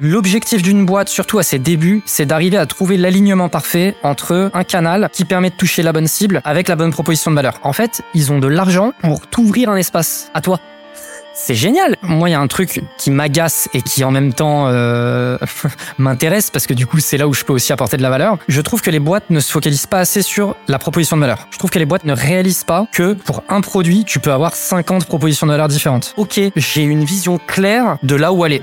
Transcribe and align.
L'objectif 0.00 0.62
d'une 0.62 0.86
boîte, 0.86 1.08
surtout 1.08 1.40
à 1.40 1.42
ses 1.42 1.58
débuts, 1.58 2.02
c'est 2.06 2.24
d'arriver 2.24 2.56
à 2.56 2.66
trouver 2.66 2.96
l'alignement 2.96 3.48
parfait 3.48 3.96
entre 4.04 4.48
un 4.54 4.62
canal 4.62 5.08
qui 5.12 5.24
permet 5.24 5.50
de 5.50 5.56
toucher 5.56 5.82
la 5.82 5.92
bonne 5.92 6.06
cible 6.06 6.40
avec 6.44 6.68
la 6.68 6.76
bonne 6.76 6.92
proposition 6.92 7.32
de 7.32 7.36
valeur. 7.36 7.58
En 7.64 7.72
fait, 7.72 8.02
ils 8.14 8.30
ont 8.30 8.38
de 8.38 8.46
l'argent 8.46 8.92
pour 9.00 9.26
t'ouvrir 9.26 9.70
un 9.70 9.76
espace 9.76 10.30
à 10.34 10.40
toi. 10.40 10.60
C'est 11.34 11.56
génial. 11.56 11.96
Moi, 12.02 12.28
il 12.28 12.32
y 12.32 12.34
a 12.36 12.40
un 12.40 12.46
truc 12.46 12.82
qui 12.96 13.10
m'agace 13.10 13.68
et 13.74 13.82
qui 13.82 14.04
en 14.04 14.12
même 14.12 14.32
temps 14.32 14.68
euh, 14.68 15.36
m'intéresse 15.98 16.50
parce 16.50 16.68
que 16.68 16.74
du 16.74 16.86
coup, 16.86 17.00
c'est 17.00 17.16
là 17.16 17.26
où 17.26 17.34
je 17.34 17.44
peux 17.44 17.52
aussi 17.52 17.72
apporter 17.72 17.96
de 17.96 18.02
la 18.02 18.10
valeur. 18.10 18.38
Je 18.46 18.60
trouve 18.60 18.82
que 18.82 18.90
les 18.90 19.00
boîtes 19.00 19.30
ne 19.30 19.40
se 19.40 19.50
focalisent 19.50 19.86
pas 19.86 19.98
assez 19.98 20.22
sur 20.22 20.54
la 20.68 20.78
proposition 20.78 21.16
de 21.16 21.22
valeur. 21.22 21.48
Je 21.50 21.58
trouve 21.58 21.70
que 21.70 21.78
les 21.78 21.86
boîtes 21.86 22.04
ne 22.04 22.12
réalisent 22.12 22.64
pas 22.64 22.86
que 22.92 23.14
pour 23.14 23.42
un 23.48 23.62
produit, 23.62 24.04
tu 24.04 24.20
peux 24.20 24.32
avoir 24.32 24.54
50 24.54 25.06
propositions 25.06 25.48
de 25.48 25.52
valeur 25.52 25.66
différentes. 25.66 26.14
Ok, 26.16 26.40
j'ai 26.54 26.82
une 26.82 27.04
vision 27.04 27.38
claire 27.38 27.98
de 28.04 28.14
là 28.14 28.32
où 28.32 28.44
aller. 28.44 28.62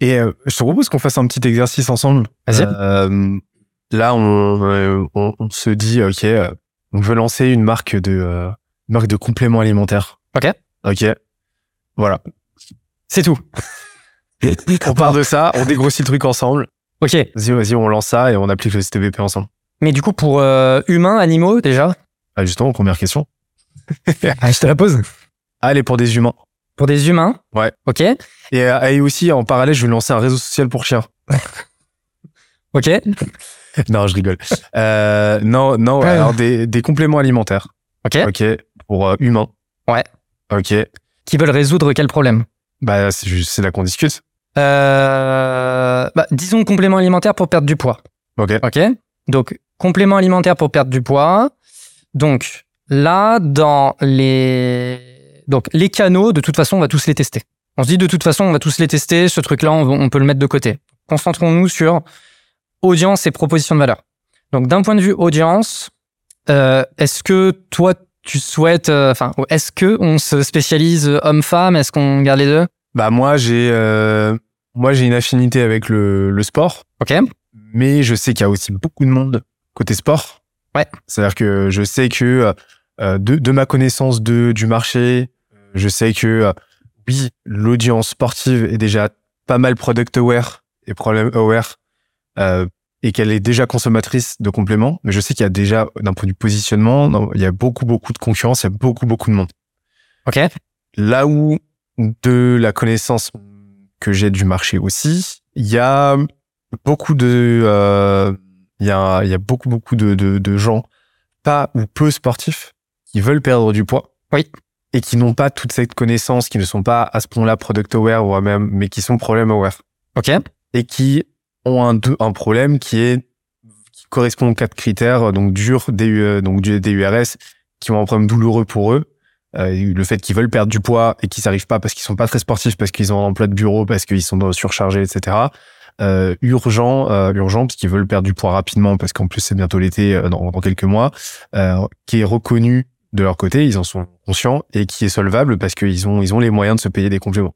Et 0.00 0.18
euh, 0.18 0.32
je 0.46 0.56
te 0.56 0.62
propose 0.62 0.88
qu'on 0.88 0.98
fasse 0.98 1.18
un 1.18 1.26
petit 1.26 1.46
exercice 1.46 1.90
ensemble. 1.90 2.26
Vas-y. 2.46 2.62
Euh, 2.64 3.38
là, 3.92 4.14
on, 4.14 4.62
euh, 4.64 5.04
on, 5.14 5.34
on 5.38 5.50
se 5.50 5.70
dit, 5.70 6.02
ok, 6.02 6.24
euh, 6.24 6.50
on 6.92 7.00
veut 7.00 7.14
lancer 7.14 7.46
une 7.48 7.62
marque 7.62 7.96
de 7.96 8.12
euh, 8.12 8.48
une 8.88 8.94
marque 8.94 9.06
de 9.08 9.16
compléments 9.16 9.60
alimentaires. 9.60 10.20
Ok. 10.36 10.50
Ok. 10.84 11.04
Voilà. 11.96 12.20
C'est 13.08 13.22
tout. 13.22 13.38
On 14.86 14.94
part 14.94 15.12
de 15.12 15.22
ça, 15.22 15.52
on 15.54 15.66
dégrossit 15.66 16.00
le 16.00 16.06
truc 16.06 16.24
ensemble. 16.24 16.66
Ok. 17.02 17.12
Vas-y, 17.34 17.50
vas-y, 17.50 17.74
on 17.74 17.88
lance 17.88 18.06
ça 18.06 18.32
et 18.32 18.36
on 18.38 18.48
applique 18.48 18.72
le 18.72 18.80
CTVP 18.80 19.20
ensemble. 19.20 19.48
Mais 19.82 19.92
du 19.92 20.00
coup, 20.00 20.14
pour 20.14 20.40
euh, 20.40 20.80
humains, 20.88 21.18
animaux, 21.18 21.60
déjà? 21.60 21.94
Ah, 22.36 22.46
justement, 22.46 22.72
première 22.72 22.96
question. 22.96 23.26
ah, 24.40 24.50
Je 24.50 24.58
te 24.58 24.66
la 24.66 24.74
pose. 24.74 25.02
Allez, 25.60 25.82
pour 25.82 25.98
des 25.98 26.16
humains. 26.16 26.32
Pour 26.80 26.86
des 26.86 27.10
humains 27.10 27.34
Ouais. 27.54 27.70
Ok. 27.86 28.00
Et, 28.00 28.16
euh, 28.54 28.80
et 28.88 29.02
aussi, 29.02 29.30
en 29.32 29.44
parallèle, 29.44 29.74
je 29.74 29.82
vais 29.84 29.90
lancer 29.90 30.14
un 30.14 30.18
réseau 30.18 30.38
social 30.38 30.66
pour 30.70 30.86
chiens. 30.86 31.04
Ok. 32.72 32.88
non, 33.90 34.06
je 34.06 34.14
rigole. 34.14 34.38
Euh, 34.76 35.40
non, 35.42 35.76
non, 35.76 36.00
Ouais. 36.00 36.08
alors 36.08 36.32
des, 36.32 36.66
des 36.66 36.80
compléments 36.82 37.18
alimentaires. 37.18 37.68
Ok. 38.06 38.16
Ok. 38.28 38.42
Pour 38.86 39.08
euh, 39.08 39.16
humains. 39.18 39.48
Ouais. 39.88 40.04
Ok. 40.52 40.72
Qui 41.26 41.36
veulent 41.36 41.50
résoudre 41.50 41.92
quel 41.92 42.06
problème? 42.06 42.44
Bah, 42.80 43.10
c'est 43.10 43.58
là 43.60 43.70
qu'on 43.72 43.82
discute. 43.82 44.22
euh, 44.56 46.08
bah, 46.14 46.26
Disons 46.30 46.64
complément 46.64 46.96
alimentaire 46.96 47.34
pour 47.34 47.48
perdre 47.48 47.66
du 47.66 47.76
poids. 47.76 48.00
Ok. 48.38 48.52
Ok. 48.62 48.78
Donc, 49.28 49.58
complément 49.76 50.16
alimentaire 50.16 50.56
pour 50.56 50.70
perdre 50.70 50.90
du 50.90 51.02
poids. 51.02 51.50
Donc, 52.14 52.64
là, 52.88 53.38
dans 53.40 53.96
les. 54.00 55.09
Donc, 55.50 55.66
les 55.72 55.88
canaux, 55.90 56.32
de 56.32 56.40
toute 56.40 56.56
façon, 56.56 56.76
on 56.76 56.80
va 56.80 56.88
tous 56.88 57.06
les 57.06 57.14
tester. 57.14 57.42
On 57.76 57.82
se 57.82 57.88
dit, 57.88 57.98
de 57.98 58.06
toute 58.06 58.22
façon, 58.22 58.44
on 58.44 58.52
va 58.52 58.58
tous 58.58 58.78
les 58.78 58.88
tester. 58.88 59.28
Ce 59.28 59.40
truc-là, 59.40 59.72
on, 59.72 59.88
on 59.88 60.08
peut 60.08 60.18
le 60.18 60.24
mettre 60.24 60.38
de 60.40 60.46
côté. 60.46 60.78
Concentrons-nous 61.08 61.68
sur 61.68 62.00
audience 62.82 63.26
et 63.26 63.30
proposition 63.32 63.74
de 63.74 63.80
valeur. 63.80 64.02
Donc, 64.52 64.68
d'un 64.68 64.82
point 64.82 64.94
de 64.94 65.00
vue 65.00 65.12
audience, 65.12 65.90
euh, 66.48 66.84
est-ce 66.98 67.22
que 67.22 67.50
toi, 67.70 67.94
tu 68.22 68.38
souhaites. 68.38 68.88
euh, 68.88 69.10
Enfin, 69.10 69.32
est-ce 69.48 69.72
que 69.72 69.96
on 70.00 70.18
se 70.18 70.42
spécialise 70.42 71.18
homme-femme? 71.22 71.74
Est-ce 71.76 71.90
qu'on 71.92 72.22
garde 72.22 72.38
les 72.40 72.46
deux? 72.46 72.66
Bah, 72.94 73.10
moi, 73.10 73.36
j'ai, 73.36 73.70
euh, 73.72 74.36
moi, 74.74 74.92
j'ai 74.92 75.06
une 75.06 75.12
affinité 75.14 75.62
avec 75.62 75.88
le, 75.88 76.30
le 76.30 76.42
sport. 76.42 76.84
Ok. 77.00 77.12
mais 77.72 78.02
je 78.02 78.14
sais 78.14 78.34
qu'il 78.34 78.42
y 78.42 78.46
a 78.46 78.50
aussi 78.50 78.70
beaucoup 78.72 79.04
de 79.04 79.10
monde 79.10 79.42
côté 79.74 79.94
sport. 79.94 80.42
Ouais. 80.76 80.86
C'est-à-dire 81.06 81.34
que 81.34 81.70
je 81.70 81.82
sais 81.82 82.08
que 82.08 82.54
de, 83.00 83.16
de 83.16 83.50
ma 83.52 83.64
connaissance 83.66 84.20
de, 84.22 84.52
du 84.52 84.66
marché, 84.66 85.30
je 85.74 85.88
sais 85.88 86.12
que 86.12 86.26
euh, 86.26 86.52
oui, 87.08 87.30
l'audience 87.44 88.10
sportive 88.10 88.64
est 88.64 88.78
déjà 88.78 89.10
pas 89.46 89.58
mal 89.58 89.74
product 89.74 90.16
aware 90.16 90.64
et 90.86 90.94
problem 90.94 91.30
aware 91.34 91.76
euh, 92.38 92.66
et 93.02 93.12
qu'elle 93.12 93.32
est 93.32 93.40
déjà 93.40 93.66
consommatrice 93.66 94.36
de 94.40 94.50
compléments. 94.50 95.00
Mais 95.04 95.12
je 95.12 95.20
sais 95.20 95.34
qu'il 95.34 95.44
y 95.44 95.46
a 95.46 95.50
déjà, 95.50 95.88
d'un 96.00 96.12
point 96.12 96.26
de 96.26 96.32
vue 96.32 96.34
positionnement, 96.34 97.32
il 97.34 97.40
y 97.40 97.46
a 97.46 97.52
beaucoup, 97.52 97.86
beaucoup 97.86 98.12
de 98.12 98.18
concurrence, 98.18 98.62
il 98.62 98.66
y 98.66 98.68
a 98.68 98.70
beaucoup, 98.70 99.06
beaucoup 99.06 99.30
de 99.30 99.36
monde. 99.36 99.50
Ok. 100.26 100.38
Là 100.96 101.26
où 101.26 101.58
de 101.98 102.58
la 102.60 102.72
connaissance 102.72 103.30
que 104.00 104.12
j'ai 104.12 104.30
du 104.30 104.44
marché 104.44 104.78
aussi, 104.78 105.42
il 105.54 105.66
y 105.66 105.78
a 105.78 106.16
beaucoup 106.84 107.14
de, 107.14 107.62
euh, 107.64 108.32
il 108.80 108.86
y 108.86 108.90
a, 108.90 109.22
il 109.24 109.30
y 109.30 109.34
a 109.34 109.38
beaucoup 109.38 109.68
beaucoup 109.68 109.96
de, 109.96 110.14
de, 110.14 110.38
de 110.38 110.56
gens 110.56 110.84
pas 111.42 111.70
ou 111.74 111.86
peu 111.86 112.10
sportifs 112.10 112.74
qui 113.06 113.20
veulent 113.20 113.42
perdre 113.42 113.72
du 113.72 113.84
poids. 113.84 114.14
Oui. 114.32 114.46
Et 114.92 115.00
qui 115.00 115.16
n'ont 115.16 115.34
pas 115.34 115.50
toute 115.50 115.72
cette 115.72 115.94
connaissance, 115.94 116.48
qui 116.48 116.58
ne 116.58 116.64
sont 116.64 116.82
pas 116.82 117.08
à 117.12 117.20
ce 117.20 117.28
point-là 117.28 117.56
product 117.56 117.94
aware 117.94 118.26
ou 118.26 118.40
même, 118.40 118.68
mais 118.72 118.88
qui 118.88 119.02
sont 119.02 119.18
problem 119.18 119.50
aware 119.50 119.82
Ok. 120.16 120.30
et 120.74 120.84
qui 120.84 121.24
ont 121.64 121.84
un, 121.84 121.94
deux- 121.94 122.16
un 122.18 122.32
problème 122.32 122.78
qui 122.78 122.98
est 123.00 123.26
qui 123.92 124.04
correspond 124.08 124.48
aux 124.50 124.54
quatre 124.54 124.74
critères 124.74 125.32
donc 125.32 125.52
dur 125.52 125.84
DU, 125.88 126.42
donc 126.42 126.60
du 126.62 126.80
DURS 126.80 127.36
qui 127.78 127.90
ont 127.92 128.00
un 128.00 128.04
problème 128.04 128.26
douloureux 128.26 128.64
pour 128.64 128.92
eux 128.92 129.04
Euh, 129.56 129.92
le 129.94 130.04
fait 130.04 130.18
qu'ils 130.20 130.36
veulent 130.36 130.48
perdre 130.48 130.70
du 130.70 130.78
poids 130.80 131.16
et 131.22 131.26
qu'ils 131.28 131.42
n'arrivent 131.44 131.66
pas 131.66 131.80
parce 131.80 131.92
qu'ils 131.94 132.04
sont 132.04 132.14
pas 132.16 132.28
très 132.28 132.38
sportifs 132.38 132.76
parce 132.76 132.92
qu'ils 132.92 133.12
ont 133.12 133.18
un 133.18 133.28
emploi 133.30 133.48
de 133.48 133.54
bureau 133.54 133.84
parce 133.84 134.04
qu'ils 134.06 134.22
sont 134.22 134.36
dans- 134.36 134.52
surchargés 134.52 135.02
etc 135.02 135.36
euh, 136.00 136.34
urgent 136.40 137.10
euh, 137.10 137.32
urgent 137.34 137.66
parce 137.66 137.74
qu'ils 137.76 137.90
veulent 137.90 138.06
perdre 138.06 138.26
du 138.26 138.32
poids 138.34 138.52
rapidement 138.52 138.96
parce 138.96 139.12
qu'en 139.12 139.26
plus 139.26 139.40
c'est 139.40 139.56
bientôt 139.56 139.78
l'été 139.80 140.14
euh, 140.14 140.28
dans, 140.28 140.50
dans 140.52 140.60
quelques 140.60 140.84
mois 140.84 141.10
euh, 141.56 141.84
qui 142.06 142.20
est 142.20 142.24
reconnu 142.24 142.86
de 143.12 143.22
leur 143.22 143.36
côté 143.36 143.66
ils 143.66 143.78
en 143.78 143.84
sont 143.84 144.06
conscients 144.24 144.62
et 144.72 144.86
qui 144.86 145.04
est 145.04 145.08
solvable 145.08 145.58
parce 145.58 145.74
qu'ils 145.74 146.08
ont 146.08 146.22
ils 146.22 146.34
ont 146.34 146.38
les 146.38 146.50
moyens 146.50 146.76
de 146.76 146.80
se 146.80 146.88
payer 146.88 147.08
des 147.08 147.18
compléments. 147.18 147.54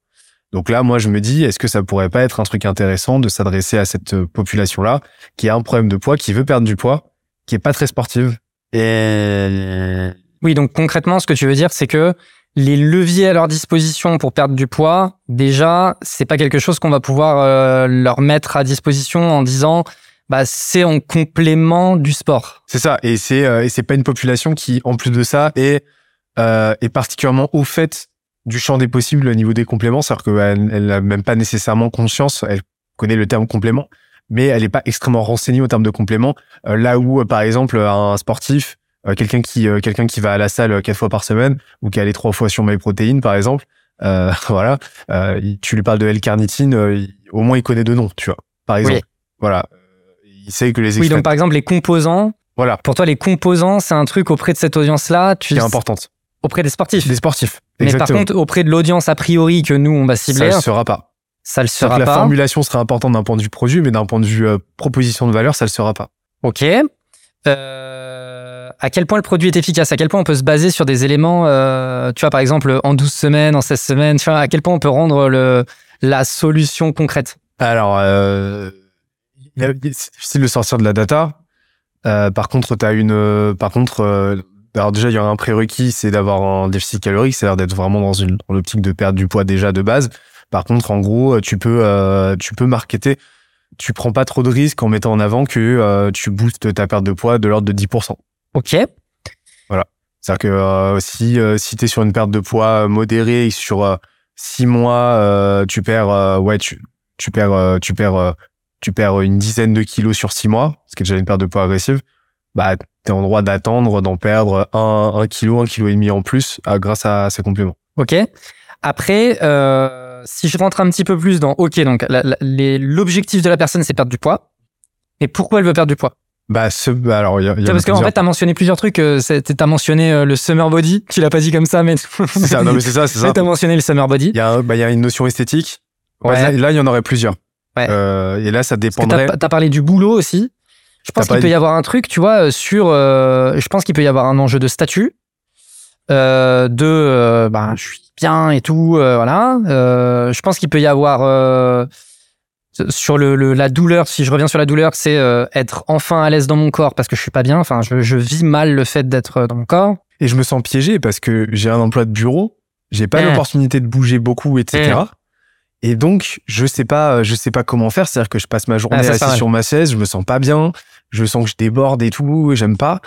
Donc 0.55 0.69
là, 0.69 0.85
moi, 0.85 1.01
je 1.01 1.09
me 1.09 1.21
dis, 1.21 1.43
est-ce 1.43 1.59
que 1.59 1.67
ça 1.67 1.83
pourrait 1.83 2.11
pas 2.11 2.23
être 2.23 2.39
un 2.39 2.45
truc 2.45 2.65
intéressant 2.65 3.19
de 3.19 3.29
s'adresser 3.29 3.77
à 3.77 3.85
cette 3.85 4.15
euh, 4.15 4.29
population-là 4.33 5.01
qui 5.37 5.49
a 5.49 5.55
un 5.57 5.63
problème 5.63 5.89
de 5.89 5.97
poids, 5.97 6.17
qui 6.17 6.33
veut 6.33 6.45
perdre 6.45 6.65
du 6.65 6.77
poids, 6.77 7.11
qui 7.45 7.57
est 7.57 7.59
pas 7.59 7.73
très 7.73 7.89
sportive? 7.89 8.39
Et 8.73 10.11
Oui, 10.43 10.55
donc 10.55 10.73
concrètement, 10.73 11.19
ce 11.19 11.27
que 11.27 11.33
tu 11.33 11.49
veux 11.49 11.57
dire, 11.57 11.73
c'est 11.73 11.89
que 11.89 12.15
les 12.55 12.77
leviers 12.77 13.27
à 13.27 13.33
leur 13.33 13.49
disposition 13.49 14.17
pour 14.17 14.33
perdre 14.33 14.55
du 14.55 14.69
poids, 14.69 15.19
déjà, 15.29 15.97
c'est 16.03 16.25
pas 16.25 16.37
quelque 16.37 16.61
chose 16.61 16.79
qu'on 16.79 16.91
va 16.91 17.01
pouvoir 17.01 17.39
euh, 17.39 17.89
leur 17.89 18.21
mettre 18.21 18.57
à 18.57 18.63
disposition 18.63 19.29
en 19.33 19.43
disant, 19.43 19.83
bah, 20.29 20.45
c'est 20.47 20.85
en 20.85 21.01
complément 21.01 21.97
du 21.97 22.13
sport. 22.13 22.63
c'est 22.67 22.79
ça. 22.79 22.99
Et 23.03 23.17
c'est 23.17 23.45
euh, 23.45 23.65
et 23.65 23.69
c'est 23.69 23.83
pas 23.83 23.95
une 23.95 24.05
population 24.05 24.55
qui, 24.55 24.81
en 24.85 24.97
plus 24.97 25.11
de 25.11 25.23
ça, 25.23 25.53
est 25.57 25.85
euh, 26.39 26.75
est 26.81 26.89
particulièrement 26.89 27.49
au 27.53 27.65
fait 27.65 28.09
du 28.47 28.59
champ 28.59 28.77
des 28.79 28.89
possibles 28.89 29.29
au 29.29 29.35
niveau 29.35 29.53
des 29.53 29.65
compléments. 29.65 30.03
C'est-à-dire 30.03 30.25
qu'elle 30.25 30.71
elle 30.73 30.87
n'a 30.87 31.01
même 31.01 31.23
pas 31.23 31.35
nécessairement 31.37 31.91
conscience. 31.91 32.45
Elle 32.49 32.61
connaît 32.97 33.17
le 33.17 33.27
terme 33.27 33.47
complément, 33.47 33.89
mais 34.31 34.47
elle 34.47 34.63
n'est 34.63 34.69
pas 34.69 34.83
extrêmement 34.85 35.23
renseignée 35.23 35.61
au 35.61 35.69
terme 35.69 35.83
de 35.83 35.91
complément. 35.91 36.35
Euh, 36.67 36.77
là 36.77 36.99
où, 36.99 37.21
euh, 37.21 37.25
par 37.25 37.41
exemple, 37.43 37.79
un 37.79 38.17
sportif, 38.17 38.77
quelqu'un 39.17 39.43
qui 39.43 39.67
quelqu'un 39.83 40.07
qui 40.07 40.21
va 40.21 40.33
à 40.33 40.39
la 40.39 40.49
salle 40.49 40.81
quatre 40.83 40.97
fois 40.97 41.09
par 41.11 41.25
semaine 41.25 41.59
ou 41.83 41.91
qui 41.91 42.01
allait 42.01 42.15
trois 42.15 42.33
fois 42.33 42.49
sur 42.49 42.65
MyProtein, 42.65 43.21
par 43.21 43.35
exemple, 43.35 43.65
voilà, 44.49 44.79
il- 45.43 45.59
tu 45.61 45.77
lui 45.77 45.83
parles 45.83 45.99
de 45.99 46.07
L-carnitine, 46.07 46.75
au 47.31 47.43
moins 47.43 47.59
il 47.59 47.63
connaît 47.63 47.85
deux 47.85 47.95
noms, 47.95 48.11
tu 48.17 48.27
vois. 48.31 48.39
Par 48.67 48.79
exemple, 48.79 48.97
Oui. 48.97 49.03
voilà, 49.41 49.67
il 50.47 50.53
sait 50.53 50.73
que 50.73 50.81
les 50.81 50.99
Oui, 50.99 51.09
donc 51.09 51.23
par 51.23 51.33
exemple, 51.33 51.55
les 51.55 51.63
composants, 51.63 52.33
voilà, 52.57 52.77
pour 52.77 52.95
toi, 52.95 53.05
les 53.07 53.17
composants, 53.17 53.81
c'est 53.81 53.95
un 53.95 54.05
truc 54.05 54.31
auprès 54.31 54.53
de 54.53 54.59
cette 54.59 54.77
audience-là, 54.77 55.37
tu 55.37 55.55
qui 55.55 55.61
est 55.61 55.63
importante. 55.63 56.11
auprès 56.43 56.63
des 56.63 56.69
sportifs. 56.71 57.07
Des 57.09 57.17
sportifs. 57.17 57.61
Mais 57.81 57.87
par 57.87 57.95
Exactement. 57.95 58.19
contre, 58.21 58.35
auprès 58.37 58.63
de 58.65 58.71
l'audience 58.71 59.09
a 59.09 59.15
priori 59.15 59.63
que 59.63 59.75
nous, 59.75 59.91
on 59.93 60.07
va 60.07 60.17
ça 60.17 60.25
cibler, 60.33 60.47
ne 60.55 60.61
sera 60.61 60.85
pas. 60.85 61.13
ça 61.43 61.63
le 61.63 61.69
sera 61.69 61.97
que 61.97 62.01
la 62.01 62.07
pas. 62.07 62.15
formulation 62.15 62.63
sera 62.63 62.79
importante 62.79 63.13
d'un 63.13 63.23
point 63.25 63.37
de 63.37 63.43
vue 63.43 63.49
produit, 63.49 63.81
mais 63.81 63.91
d'un 63.91 64.07
point 64.07 64.21
de 64.21 64.27
vue 64.27 64.47
euh, 64.47 64.59
proposition 64.77 65.27
de 65.27 65.33
valeur, 65.33 65.55
ça 65.57 65.65
le 65.65 65.71
sera 65.71 65.95
pas. 65.95 66.11
Ok. 66.45 66.65
Euh, 67.47 68.69
à 68.79 68.91
quel 68.91 69.07
point 69.07 69.19
le 69.19 69.23
produit 69.23 69.49
est 69.49 69.57
efficace? 69.57 69.93
À 69.93 69.97
quel 69.97 70.09
point 70.09 70.21
on 70.21 70.25
peut 70.25 70.35
se 70.35 70.43
baser 70.43 70.71
sur 70.71 70.85
des 70.87 71.05
éléments, 71.05 71.47
euh, 71.47 72.13
tu 72.15 72.21
vois, 72.21 72.31
par 72.31 72.41
exemple, 72.41 72.81
en 72.85 72.95
12 72.95 73.13
semaines, 73.13 73.57
en 73.57 73.61
16 73.61 73.81
semaines, 73.81 74.17
tu 74.19 74.31
vois, 74.31 74.39
à 74.41 74.49
quel 74.49 74.63
point 74.63 74.75
on 74.75 74.79
peut 74.79 74.89
rendre 74.89 75.29
le, 75.29 75.65
la 76.03 76.25
solution 76.25 76.93
concrète? 76.93 77.37
Alors, 77.59 77.99
c'est 79.57 79.81
difficile 79.81 80.43
de 80.43 80.47
sortir 80.47 80.79
de 80.79 80.85
la 80.85 80.93
data. 80.93 81.41
Euh, 82.07 82.31
par 82.31 82.49
contre, 82.49 82.77
t'as 82.77 82.93
une, 82.93 83.13
euh, 83.13 83.55
par 83.55 83.71
contre, 83.71 84.01
euh, 84.01 84.37
alors 84.75 84.93
déjà, 84.93 85.11
il 85.11 85.15
y 85.15 85.19
a 85.19 85.25
un 85.25 85.37
prérequis, 85.37 85.93
c'est 85.93 86.11
d'avoir 86.11 86.43
un 86.43 86.69
déficit 86.69 87.01
calorique, 87.01 87.35
c'est-à-dire 87.35 87.57
d'être 87.57 87.75
vraiment 87.75 88.01
dans 88.01 88.13
une, 88.13 88.37
dans 88.49 88.55
l'optique 88.55 88.81
de 88.81 88.93
perdre 88.93 89.17
du 89.17 89.29
poids 89.29 89.45
déjà 89.45 89.73
de 89.73 89.83
base. 89.83 90.11
Par 90.51 90.65
contre, 90.65 90.91
en 90.91 91.01
gros, 91.01 91.41
tu 91.41 91.59
peux, 91.59 91.85
euh, 91.85 92.37
tu 92.37 92.55
peux 92.55 92.67
marketer. 92.67 93.19
Tu 93.79 93.93
prends 93.93 94.13
pas 94.13 94.25
trop 94.25 94.43
de 94.43 94.51
risques 94.51 94.83
en 94.83 94.89
mettant 94.89 95.13
en 95.13 95.21
avant 95.21 95.45
que 95.45 95.59
euh, 95.59 96.11
tu 96.13 96.31
boostes 96.31 96.75
ta 96.75 96.87
perte 96.87 97.05
de 97.05 97.13
poids 97.13 97.39
de 97.39 97.49
l'ordre 97.49 97.67
de 97.67 97.73
10%. 97.73 98.17
Ok. 98.55 98.77
C'est-à-dire 100.25 100.39
que 100.39 100.49
euh, 100.49 101.01
si, 101.01 101.39
euh, 101.39 101.59
si 101.59 101.77
tu 101.77 101.85
es 101.85 101.89
sur 101.89 102.03
une 102.03 102.15
perte 102.15 102.31
de 102.31 102.41
poids 102.41 102.89
modérée 102.89 103.47
et 103.47 103.51
sur 103.51 103.85
euh, 103.85 103.97
six 104.37 104.65
mois, 104.65 105.19
euh, 105.19 105.67
tu 105.67 105.83
perds, 105.83 106.09
euh, 106.09 106.39
ouais, 106.39 106.57
tu, 106.57 106.81
tu 107.19 107.31
perds, 107.31 107.53
euh, 107.53 107.79
tu 107.79 107.93
perds, 107.93 108.15
euh, 108.15 108.33
tu 108.85 108.93
perds 108.93 109.21
une 109.23 109.39
dizaine 109.39 109.73
de 109.73 109.83
kilos 109.83 110.17
sur 110.17 110.33
six 110.33 110.47
mois, 110.49 110.77
ce 110.87 110.95
qui 110.95 111.03
est 111.03 111.07
déjà 111.07 111.17
une 111.17 111.25
perte 111.25 111.41
de 111.41 111.47
poids 111.47 111.63
agressive, 111.65 112.03
bah, 112.55 112.77
t'es 113.03 113.13
en 113.13 113.23
droit 113.23 113.41
d'attendre 113.43 114.01
d'en 114.03 114.17
perdre 114.17 114.69
un, 114.75 115.13
un 115.15 115.27
kilo, 115.27 115.61
un 115.61 115.65
kilo 115.65 115.89
et 115.89 115.93
demi 115.93 116.11
en 116.11 116.23
plus 116.23 116.61
euh, 116.69 116.79
grâce 116.79 117.07
à 117.07 117.31
ces 117.31 117.43
compléments. 117.43 117.77
Ok. 117.97 118.15
Après, 118.83 119.39
euh, 119.43 120.23
si 120.27 120.49
je 120.49 120.59
rentre 120.59 120.81
un 120.81 120.91
petit 120.91 121.05
peu 121.05 121.17
plus 121.17 121.41
dans, 121.41 121.53
ok, 121.53 121.81
donc 121.81 122.05
l'objectif 122.41 123.43
de 123.43 123.49
la 123.49 123.57
personne, 123.57 123.83
c'est 123.83 123.95
perdre 123.95 124.11
du 124.11 124.19
poids. 124.19 124.51
Mais 125.21 125.29
pourquoi 125.29 125.61
elle 125.61 125.65
veut 125.67 125.73
perdre 125.73 125.89
du 125.89 125.97
poight 125.97 126.13
Bah, 126.49 126.71
ce, 126.71 126.91
bah, 126.91 127.19
alors, 127.21 127.41
il 127.41 127.45
y 127.45 127.49
a, 127.49 127.53
y 127.53 127.65
Tu 127.65 127.71
a 127.71 127.73
Parce 127.73 127.85
qu'en 127.85 127.93
plusieurs- 127.93 128.09
fait, 128.09 128.13
t'as 128.13 128.23
mentionné 128.23 128.53
plusieurs 128.55 128.77
trucs. 128.77 128.99
euh, 128.99 129.21
T'as 129.57 129.67
mentionné 129.67 130.13
euh, 130.13 130.25
le 130.25 130.37
summer 130.37 130.69
body. 130.71 131.05
Tu 131.09 131.21
l'as 131.21 131.31
pas 131.31 131.41
dit 131.41 131.51
comme 131.53 131.67
ça, 131.67 131.83
mais. 131.83 131.97
c'est 131.97 132.47
ça, 132.47 132.63
non, 132.63 132.73
mais 132.75 132.81
c'est 132.81 132.91
ça, 132.93 133.07
c'est 133.07 133.19
ça. 133.21 133.33
T'as 133.33 133.43
mentionné 133.43 133.75
le 133.75 133.81
summer 133.81 134.07
body. 134.09 134.31
Il 134.31 134.37
y 134.37 134.41
a, 134.41 134.61
bah, 134.61 134.77
il 134.77 134.81
y 134.81 134.83
a 134.85 134.91
une 134.91 135.01
notion 135.01 135.27
esthétique. 135.27 135.81
Ouais. 136.23 136.53
là, 136.57 136.71
il 136.71 136.77
y 136.77 136.81
en 136.81 136.87
aurait 136.87 137.03
plusieurs. 137.03 137.35
Ouais. 137.77 137.87
Euh, 137.91 138.39
et 138.39 138.51
là, 138.51 138.63
ça 138.63 138.77
dépendrait. 138.77 139.27
t'as 139.27 139.47
as 139.47 139.49
parlé 139.49 139.69
du 139.69 139.83
boulot 139.83 140.11
aussi. 140.13 140.53
Je 141.07 141.13
pense 141.13 141.27
qu'il 141.27 141.41
peut 141.41 141.49
y 141.49 141.55
avoir 141.55 141.75
un 141.75 141.83
truc, 141.83 142.09
tu 142.09 142.21
vois, 142.21 142.45
euh, 142.47 142.51
sur. 142.51 142.87
euh, 142.89 143.59
je 143.59 143.69
pense 143.69 143.85
qu'il 143.85 143.95
peut 143.95 144.03
y 144.03 144.07
avoir 144.07 144.25
un 144.27 144.39
enjeu 144.39 144.59
de 144.59 144.69
statut, 144.69 145.17
euh, 146.11 146.69
de, 146.69 147.49
ben, 147.51 147.75
je 147.77 147.83
suis 147.83 148.01
bien 148.17 148.51
et 148.51 148.61
tout, 148.61 148.93
voilà. 148.95 149.59
Euh, 149.67 150.33
je 150.33 150.41
pense 150.41 150.59
qu'il 150.59 150.69
peut 150.69 150.81
y 150.81 150.87
avoir 150.87 151.21
euh, 151.23 151.85
sur 152.89 153.19
le, 153.19 153.35
le- 153.37 153.55
la 153.55 153.69
douleur. 153.69 154.09
Si 154.09 154.25
je 154.25 154.31
reviens 154.31 154.47
sur 154.49 154.59
la 154.59 154.67
douleur, 154.67 154.93
c'est 154.95 155.17
euh, 155.17 155.47
être 155.55 155.85
enfin 155.89 156.23
à 156.23 156.31
l'aise 156.31 156.47
dans 156.47 156.57
mon 156.57 156.71
corps 156.71 156.95
parce 156.95 157.09
que 157.09 157.17
je 157.17 157.21
suis 157.23 157.31
pas 157.31 157.43
bien. 157.43 157.59
Enfin, 157.59 157.83
je, 157.83 158.01
je 158.01 158.17
vis 158.17 158.45
mal 158.45 158.73
le 158.75 158.85
fait 158.85 159.09
d'être 159.09 159.47
dans 159.47 159.57
mon 159.57 159.65
corps. 159.65 159.97
Et 160.21 160.29
je 160.29 160.37
me 160.37 160.43
sens 160.43 160.63
piégé 160.63 160.99
parce 161.01 161.21
que 161.21 161.49
j'ai 161.53 161.71
un 161.71 161.79
emploi 161.81 162.05
de 162.05 162.11
bureau, 162.13 162.57
j'ai 162.93 163.09
pas 163.09 163.21
Mm. 163.21 163.27
l'opportunité 163.27 163.81
de 163.81 163.87
bouger 163.87 164.19
beaucoup, 164.19 164.59
etc. 164.59 164.93
Et 165.87 165.97
donc, 165.97 166.41
je 166.47 166.65
sais 166.67 166.85
pas, 166.87 167.23
je 167.23 167.35
sais 167.35 167.51
pas 167.51 167.63
comment 167.63 167.91
faire. 167.91 168.09
C'est-à-dire 168.09 168.31
que 168.31 168.39
je 168.39 168.47
passe 168.47 168.69
ma 168.69 168.79
journée 168.79 168.97
Ah, 169.01 169.11
assis 169.11 169.37
sur 169.37 169.49
ma 169.51 169.61
chaise, 169.63 169.93
je 169.93 169.97
me 169.97 170.07
sens 170.07 170.25
pas 170.25 170.39
bien, 170.39 170.73
je 171.11 171.25
sens 171.27 171.45
que 171.45 171.51
je 171.51 171.57
déborde 171.59 172.03
et 172.03 172.09
tout, 172.11 172.53
et 172.53 172.57
j'aime 172.57 172.77
pas. 172.79 173.01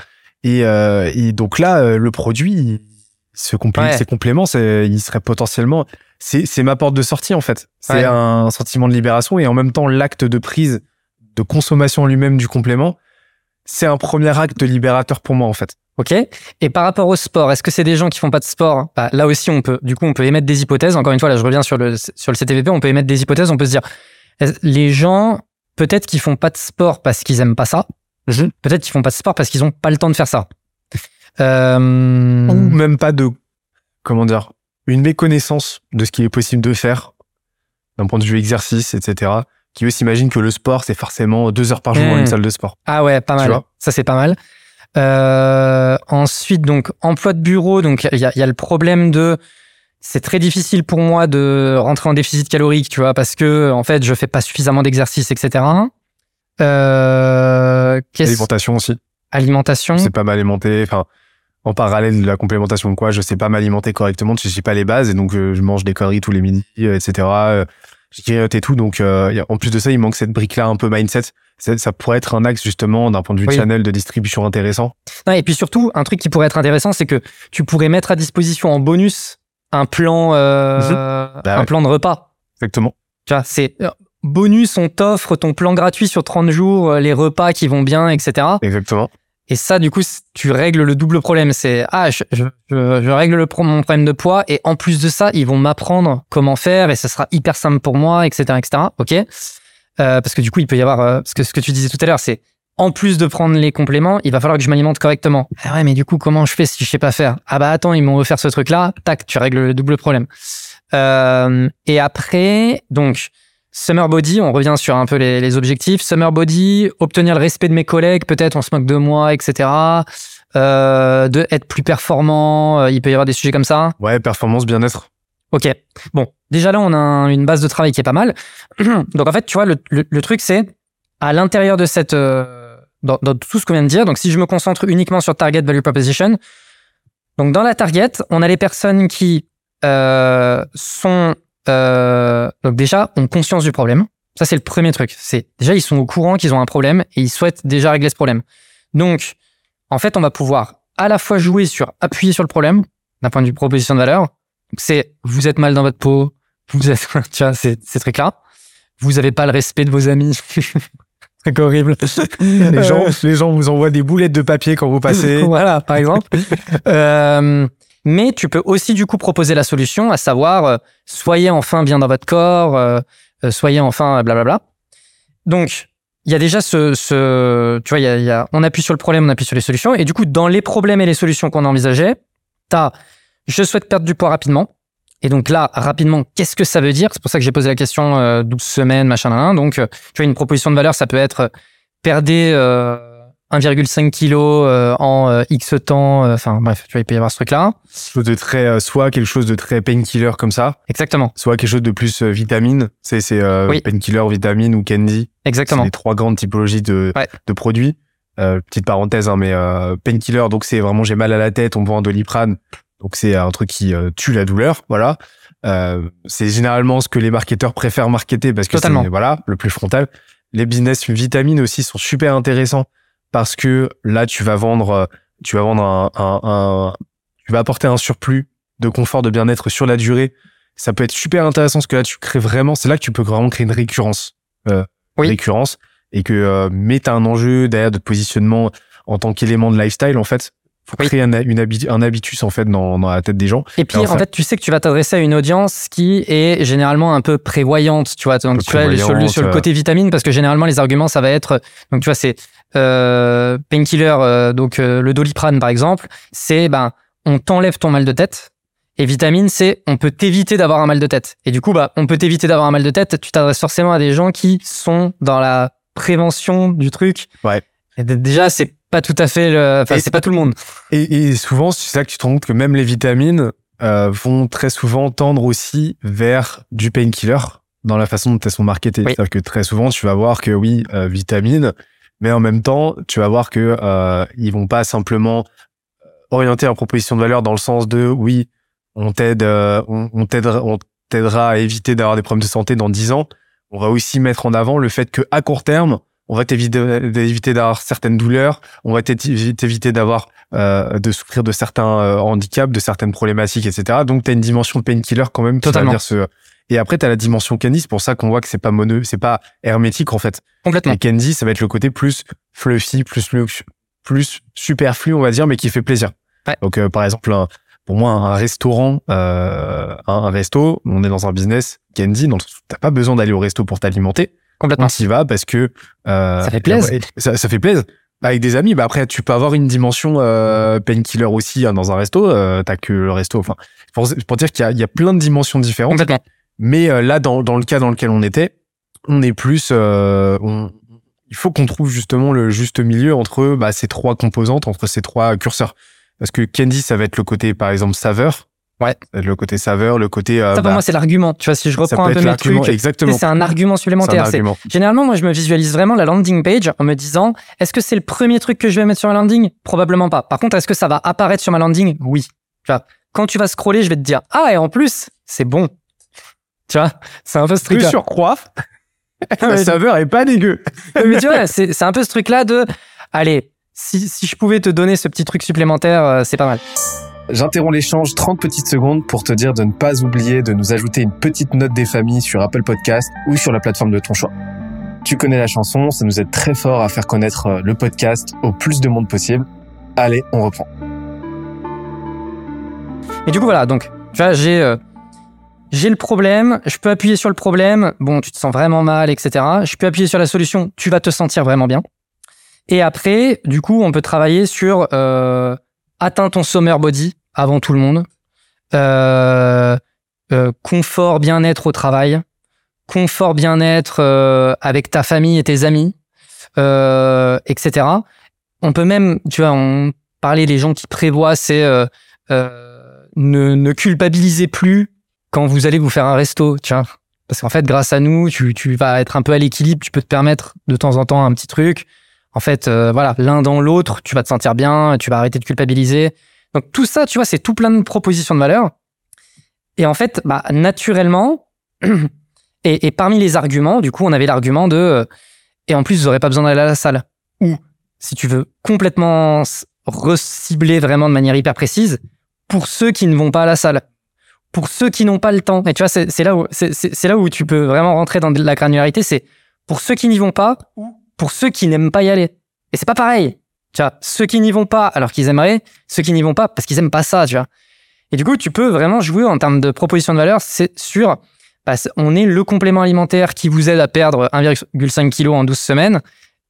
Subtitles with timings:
[0.44, 2.80] Et, euh, et donc là, euh, le produit,
[3.34, 3.98] se complé- Ouais.
[3.98, 5.86] ses compléments, il serait potentiellement,
[6.20, 7.68] c'est, c'est ma porte de sortie en fait.
[7.80, 8.04] C'est Ouais.
[8.06, 10.82] un sentiment de libération et en même temps l'acte de prise,
[11.36, 12.98] de consommation lui-même du complément,
[13.68, 15.76] c'est un premier acte libérateur pour moi en fait.
[15.98, 16.14] Ok.
[16.62, 18.88] Et par rapport au sport, est-ce que c'est des gens qui font pas de sport?
[18.96, 20.96] Bah, Là aussi, on peut, du coup, on peut émettre des hypothèses.
[20.96, 22.70] Encore une fois, là, je reviens sur le sur le CTVP.
[22.70, 23.50] On peut émettre des hypothèses.
[23.52, 23.82] On peut se dire,
[24.62, 25.40] les gens,
[25.76, 27.88] peut-être qu'ils font pas de sport parce qu'ils aiment pas ça.
[28.62, 30.48] Peut-être qu'ils font pas de sport parce qu'ils ont pas le temps de faire ça.
[31.40, 33.30] Euh, ou même pas de
[34.02, 34.52] comment dire
[34.88, 37.12] une méconnaissance de ce qu'il est possible de faire
[38.00, 39.42] d'un point de vue exercice etc
[39.78, 42.42] qui eux s'imaginent que le sport c'est forcément deux heures par jour dans une salle
[42.42, 43.62] de sport Ah ouais, pas mal.
[43.78, 44.36] Ça c'est pas mal.
[44.98, 47.84] Euh, ensuite, donc emploi de bureau.
[47.84, 49.38] Donc il y a, il y a le problème de
[50.00, 53.84] c'est très difficile pour moi de rentrer en déficit calorique, tu vois, parce que en
[53.84, 55.64] fait je fais pas suffisamment d'exercice, etc.
[56.60, 58.96] Euh, l'alimentation aussi
[59.32, 60.00] alimentation.
[60.00, 61.06] c'est pas mal alimenté enfin
[61.66, 64.74] en parallèle de la complémentation de quoi je sais pas m'alimenter correctement je sais pas
[64.74, 67.66] les bases et donc euh, je mange des conneries tous les midis euh, etc
[68.24, 70.76] grignote et tout donc euh, en plus de ça il manque cette brique là un
[70.76, 71.22] peu mindset
[71.60, 73.56] ça, pourrait être un axe justement d'un point de vue Oui.
[73.56, 74.96] channel de distribution intéressant
[75.26, 77.20] Non, et puis surtout, un truc qui pourrait être intéressant, c'est que
[77.52, 79.38] tu pourrais mettre à disposition en bonus
[79.72, 80.80] un plan, euh,
[81.44, 81.66] Bah un ouais.
[81.66, 82.36] plan de repas.
[82.58, 82.94] exactement
[83.26, 83.90] Tu vois, c'est euh,
[84.24, 88.08] bonus, on t'offre ton plan gratuit sur 30 jours, euh, les repas qui vont bien,
[88.10, 88.46] etc.
[88.62, 89.10] exactement
[89.50, 90.02] Et ça, du coup,
[90.34, 91.54] tu règles le double problème.
[91.54, 94.76] C'est ah, je, je, je- je règle le pro- mon problème de poids et en
[94.76, 98.26] plus de ça, ils vont m'apprendre comment faire et ça sera hyper simple pour moi,
[98.28, 98.84] etc., etc.
[98.98, 99.14] Ok.
[99.14, 101.72] Euh, parce que du coup, il peut y avoir euh, parce que ce que tu
[101.72, 102.42] disais tout à l'heure, c'est
[102.80, 105.50] en plus de prendre les compléments, il va falloir que je m'alimente correctement.
[105.64, 107.38] Ah ouais, mais du coup, comment je fais si je sais pas faire?
[107.48, 108.94] Ah bah attends, ils m'ont offert ce truc-là.
[109.06, 110.28] Tac, tu règles le double problème.
[110.94, 113.30] Euh, et après, donc.
[113.80, 116.02] Summer Body, on revient sur un peu les, les objectifs.
[116.02, 119.70] Summer Body, obtenir le respect de mes collègues, peut-être on se moque de moi, etc.
[120.56, 123.92] Euh, de être plus performant, euh, il peut y avoir des sujets comme ça.
[124.00, 125.10] ouais performance bien-être
[125.52, 125.68] Ok.
[126.14, 128.34] Bon, déjà là, on a un- une base de travail qui est pas mal.
[128.80, 130.68] Donc en fait, tu vois, le, le- le truc, c'est
[131.20, 134.06] à l'intérieur de cette, euh, dans, dans tout ce qu'on vient de dire.
[134.06, 136.38] Donc si je me concentre uniquement sur target value proposition,
[137.38, 139.46] donc dans la target, on a les personnes qui
[139.86, 141.36] euh, sont
[141.70, 144.06] euh, donc déjà ont conscience du problème.
[144.38, 145.16] Ça c'est le premier truc.
[145.18, 148.10] C'est déjà ils sont au courant qu'ils ont un problème et ils souhaitent déjà régler
[148.10, 148.42] ce problème.
[148.94, 149.36] Donc
[149.90, 152.84] en fait, on va pouvoir à la fois jouer sur appuyer sur le problème
[153.22, 154.28] d'un point de vue proposition de valeur.
[154.78, 156.34] C'est vous êtes mal dans votre peau,
[156.72, 158.32] vous êtes, tu vois, c'est c'est très clair.
[159.00, 160.38] Vous avez pas le respect de vos amis.
[161.44, 161.96] c'est horrible.
[162.42, 165.98] les gens les gens vous envoient des boulettes de papier quand vous passez voilà, par
[165.98, 166.28] exemple.
[166.88, 167.68] Euh,
[168.08, 172.00] mais tu peux aussi du coup proposer la solution, à savoir euh, soyez enfin bien
[172.00, 173.02] dans votre corps, euh,
[173.44, 174.62] euh, soyez enfin blablabla.
[175.46, 175.90] Donc
[176.24, 179.56] il y a déjà ce, tu vois, on appuie sur le problème, on appuie sur
[179.56, 182.16] les solutions, et du coup dans les problèmes et les solutions qu'on a envisagées,
[182.70, 182.92] t'as
[183.46, 184.74] je souhaite perdre du poids rapidement.
[185.22, 187.10] Et donc là, rapidement, qu'est-ce que ça veut dire?
[187.12, 189.56] C'est pour ça que j'ai posé la question euh, 12 semaines, machin, nan, nan.
[189.56, 189.82] Donc, tu
[190.16, 191.52] vois, une proposition de valeur, ça peut être
[192.04, 192.52] perdez
[193.52, 196.26] 1,5 kg euh, en euh, X temps.
[196.26, 197.74] euh, Enfin, bref, tu vois, il peut y avoir ce truc-là.
[197.86, 201.56] Quelque chose de très, euh, soit quelque chose de très painkiller comme ça, Exactement, soit
[201.58, 202.90] quelque chose de plus euh, vitamine.
[203.02, 203.82] C'est, c'est euh, Oui.
[203.82, 205.30] painkiller, vitamine ou candy.
[205.46, 205.84] C'est exactement.
[205.84, 207.28] les trois grandes typologies de, Ouais.
[207.48, 207.96] de produits.
[208.40, 211.76] Euh, petite parenthèse, hein, mais euh, painkiller, donc c'est vraiment j'ai mal à la tête,
[211.76, 212.58] on vend un doliprane,
[213.02, 215.18] donc c'est un truc qui tue la douleur, voilà.
[215.66, 219.72] Euh, c'est généralement ce que les marketeurs préfèrent marketer parce que c'est voilà le plus
[219.72, 220.08] frontal.
[220.54, 222.86] Les business vitamines aussi sont super intéressants
[223.32, 225.06] parce que là tu vas vendre, euh,
[225.44, 226.94] tu vas vendre un, un, un-
[227.46, 230.34] tu vas apporter un surplus de confort, de bien-être sur la durée.
[230.76, 233.12] Ça peut être super intéressant parce que là tu crées vraiment, c'est là que tu
[233.12, 234.36] peux vraiment créer une récurrence,
[234.70, 234.84] euh,
[235.18, 235.28] Oui.
[235.30, 235.78] récurrence
[236.12, 238.72] et que euh, mais t'as un enjeu derrière de positionnement
[239.08, 240.52] en tant qu'élément de lifestyle en fait.
[240.90, 243.66] Faut créer un, une un habitus en fait dans, dans la tête des gens.
[243.78, 245.88] Et puis, Alors, en ça- fait, tu sais que tu vas t'adresser à une audience
[245.92, 248.38] qui est généralement un peu prévoyante, tu vois.
[248.38, 249.52] Donc, tu vois, sur le, sur le euh.
[249.52, 252.36] côté vitamine, parce que généralement, les arguments, ça va être, donc, tu vois, c'est
[252.76, 256.92] euh, painkiller, euh, donc euh, le doliprane, par exemple, c'est, ben,
[257.26, 258.52] on t'enlève ton mal de tête.
[258.98, 261.36] Et vitamine, c'est, on peut t'éviter d'avoir un mal de tête.
[261.46, 263.20] Et du coup, bah, on peut t'éviter d'avoir un mal de tête.
[263.22, 267.28] Tu t'adresses forcément à des gens qui sont dans la prévention du truc.
[267.44, 267.62] Ouais.
[267.98, 270.54] Et déjà, c'est pas tout à fait le, enfin, c'est pas tout le monde.
[270.92, 273.52] Et, et souvent, c'est là que tu te rends compte que même les vitamines
[273.82, 277.38] euh, vont très souvent tendre aussi vers du painkiller
[277.84, 279.04] dans la façon dont elles sont marketées.
[279.06, 279.14] Oui.
[279.14, 281.74] C'est-à-dire que très souvent, tu vas voir que oui, euh, vitamines,
[282.22, 285.46] mais en même temps, tu vas voir que euh, ils vont pas simplement
[286.32, 288.50] orienter leur proposition de valeur dans le sens de oui,
[288.96, 290.80] on t'aide, euh, on, on t'aidera, on
[291.10, 293.28] t'aidera à éviter d'avoir des problèmes de santé dans 10 ans.
[293.70, 297.54] On va aussi mettre en avant le fait que à court terme, on va t'éviter
[297.54, 302.72] d'avoir certaines douleurs, on va t'évi- t'éviter d'avoir euh, de souffrir de certains euh, handicaps,
[302.72, 304.00] de certaines problématiques, etc.
[304.06, 305.92] Donc tu as une dimension de painkiller quand même Totalement.
[305.92, 306.28] venir se
[306.70, 308.72] et après tu as la dimension candy, c'est pour ça qu'on voit que c'est pas
[308.72, 310.42] mono, c'est pas hermétique en fait.
[310.64, 310.94] Complètement.
[310.94, 313.64] Et candy, ça va être le côté plus fluffy, plus lux-
[314.04, 316.12] plus superflu, on va dire, mais qui fait plaisir.
[316.48, 316.56] Ouais.
[316.62, 317.48] Donc euh, par exemple, un-
[317.86, 322.42] pour moi, un restaurant, euh, un, un resto, on est dans un business candy, donc
[322.68, 324.32] t'as pas besoin d'aller au resto pour t'alimenter.
[324.60, 324.86] Complètement.
[324.86, 325.72] On s'y va parce que
[326.08, 327.00] euh, Ça fait plaisir.
[327.18, 327.84] Ça, ça fait plaisir.
[328.24, 331.92] Avec des amis, bah après tu peux avoir une dimension euh, painkiller aussi hein, dans
[331.92, 332.28] un resto.
[332.30, 333.38] Euh, T'as que le resto.
[333.38, 333.56] Enfin,
[333.94, 335.92] pour, pour dire qu'il y a, il y a plein de dimensions différentes.
[336.00, 336.20] Complètement.
[336.58, 338.56] Mais euh, là, dans, dans le cas dans lequel on était,
[339.08, 339.70] on est plus.
[339.72, 340.72] euh, on-
[341.30, 345.02] il faut qu'on trouve justement le juste milieu entre bah, ces trois composantes, entre ces
[345.02, 345.76] trois curseurs.
[346.20, 348.47] Parce que candy, ça va être le côté, par exemple, saveur.
[348.80, 348.96] Ouais.
[349.14, 350.40] Le côté saveur, le côté.
[350.42, 351.34] euh, Ça, pour bah, moi, c'est l'argument.
[351.34, 353.18] Tu vois, si je reprends un peu mes trucs, Exactement.
[353.18, 354.24] c'est un argument un supplémentaire.
[354.26, 354.56] Argument.
[354.70, 357.96] Généralement, moi, je me visualise vraiment la landing page en me disant, est-ce que c'est
[357.96, 359.50] le premier truc que je vais mettre sur ma landing?
[359.64, 360.22] Probablement pas.
[360.22, 361.98] Par contre, est-ce que ça va apparaître sur ma landing?
[362.02, 362.22] Oui.
[362.66, 365.46] Tu vois, quand tu vas scroller, je vais te dire, ah, et en plus, c'est
[365.46, 365.70] bon.
[366.70, 366.92] Tu vois,
[367.24, 368.36] c'est un peu ce Plus surcroît,
[369.42, 370.62] la saveur est pas dégueu.
[370.96, 372.66] Mais tu vois, c'est c'est un peu ce truc-là de,
[373.12, 376.60] allez, si, si je pouvais te donner ce petit truc supplémentaire, euh, c'est pas mal.
[377.30, 381.02] J'interromps l'échange 30 petites secondes pour te dire de ne pas oublier de nous ajouter
[381.02, 384.32] une petite note des familles sur Apple Podcast ou sur la plateforme de ton choix.
[385.04, 388.34] Tu connais la chanson, ça nous aide très fort à faire connaître euh, le podcast
[388.44, 389.46] au plus de monde possible.
[389.98, 390.68] Allez, on reprend.
[393.26, 394.78] Et du coup, voilà, donc, tu vois, j'ai euh,
[395.72, 399.44] le problème, je peux appuyer sur le problème, bon, tu te sens vraiment mal, etc.
[399.64, 401.84] Je peux appuyer sur la solution, tu vas te sentir vraiment bien.
[402.70, 405.56] Et après, du coup, on peut travailler sur euh,
[406.00, 408.04] atteins ton summer body avant tout le monde,
[408.74, 409.78] euh,
[410.32, 412.22] euh, confort, bien-être au travail,
[412.88, 415.96] confort, bien-être euh, avec ta famille et tes amis,
[416.58, 417.86] etc.
[418.62, 421.64] On peut même, tu vois, on parlait des gens qui prévoient, c'est
[422.30, 424.92] ne, ne culpabilisez plus
[425.32, 426.74] quand vous allez vous faire un resto, tu.
[427.28, 429.92] Parce qu'en fait, grâce à nous, tu, tu vas être un peu à l'équilibre, tu
[429.92, 431.86] peux te permettre de temps en temps un petit truc.
[432.34, 435.40] En fait, euh, voilà, l'un dans l'autre, tu vas te sentir bien, tu vas arrêter
[435.40, 436.12] de culpabiliser.
[436.54, 438.72] Donc tout ça, tu vois, c'est tout plein de propositions de valeur.
[439.78, 441.48] Et en fait, bah, naturellement,
[442.64, 445.06] et, et parmi les arguments, du coup, on avait l'argument de, euh,
[445.68, 447.04] et en plus, vous n'aurez pas besoin d'aller à la salle.
[447.42, 447.56] Ou,
[448.00, 449.44] si tu veux complètement
[449.86, 452.00] recibler vraiment de manière hyper précise,
[452.48, 453.82] pour ceux qui ne vont pas à la salle,
[454.52, 455.64] pour ceux qui n'ont pas le temps.
[455.64, 458.56] Et tu vois, c'est là où c'est- là où tu peux vraiment rentrer dans la
[458.56, 459.04] granularité.
[459.04, 459.26] C'est
[459.68, 460.58] pour ceux qui n'y vont pas
[461.18, 462.32] pour ceux qui n'aiment pas y aller.
[462.72, 463.38] Et c'est pas pareil.
[463.74, 466.48] Tu vois, ceux qui n'y vont pas alors qu'ils aimeraient, ceux qui n'y vont pas
[466.48, 467.26] parce qu'ils aiment pas ça.
[467.28, 467.48] Tu vois.
[468.12, 470.42] Et du coup, tu peux vraiment jouer en termes de proposition de valeur.
[470.42, 471.18] C'est sur,
[471.66, 475.58] bah, on est le complément alimentaire qui vous aide à perdre 1,5 kg en 12
[475.58, 476.02] semaines.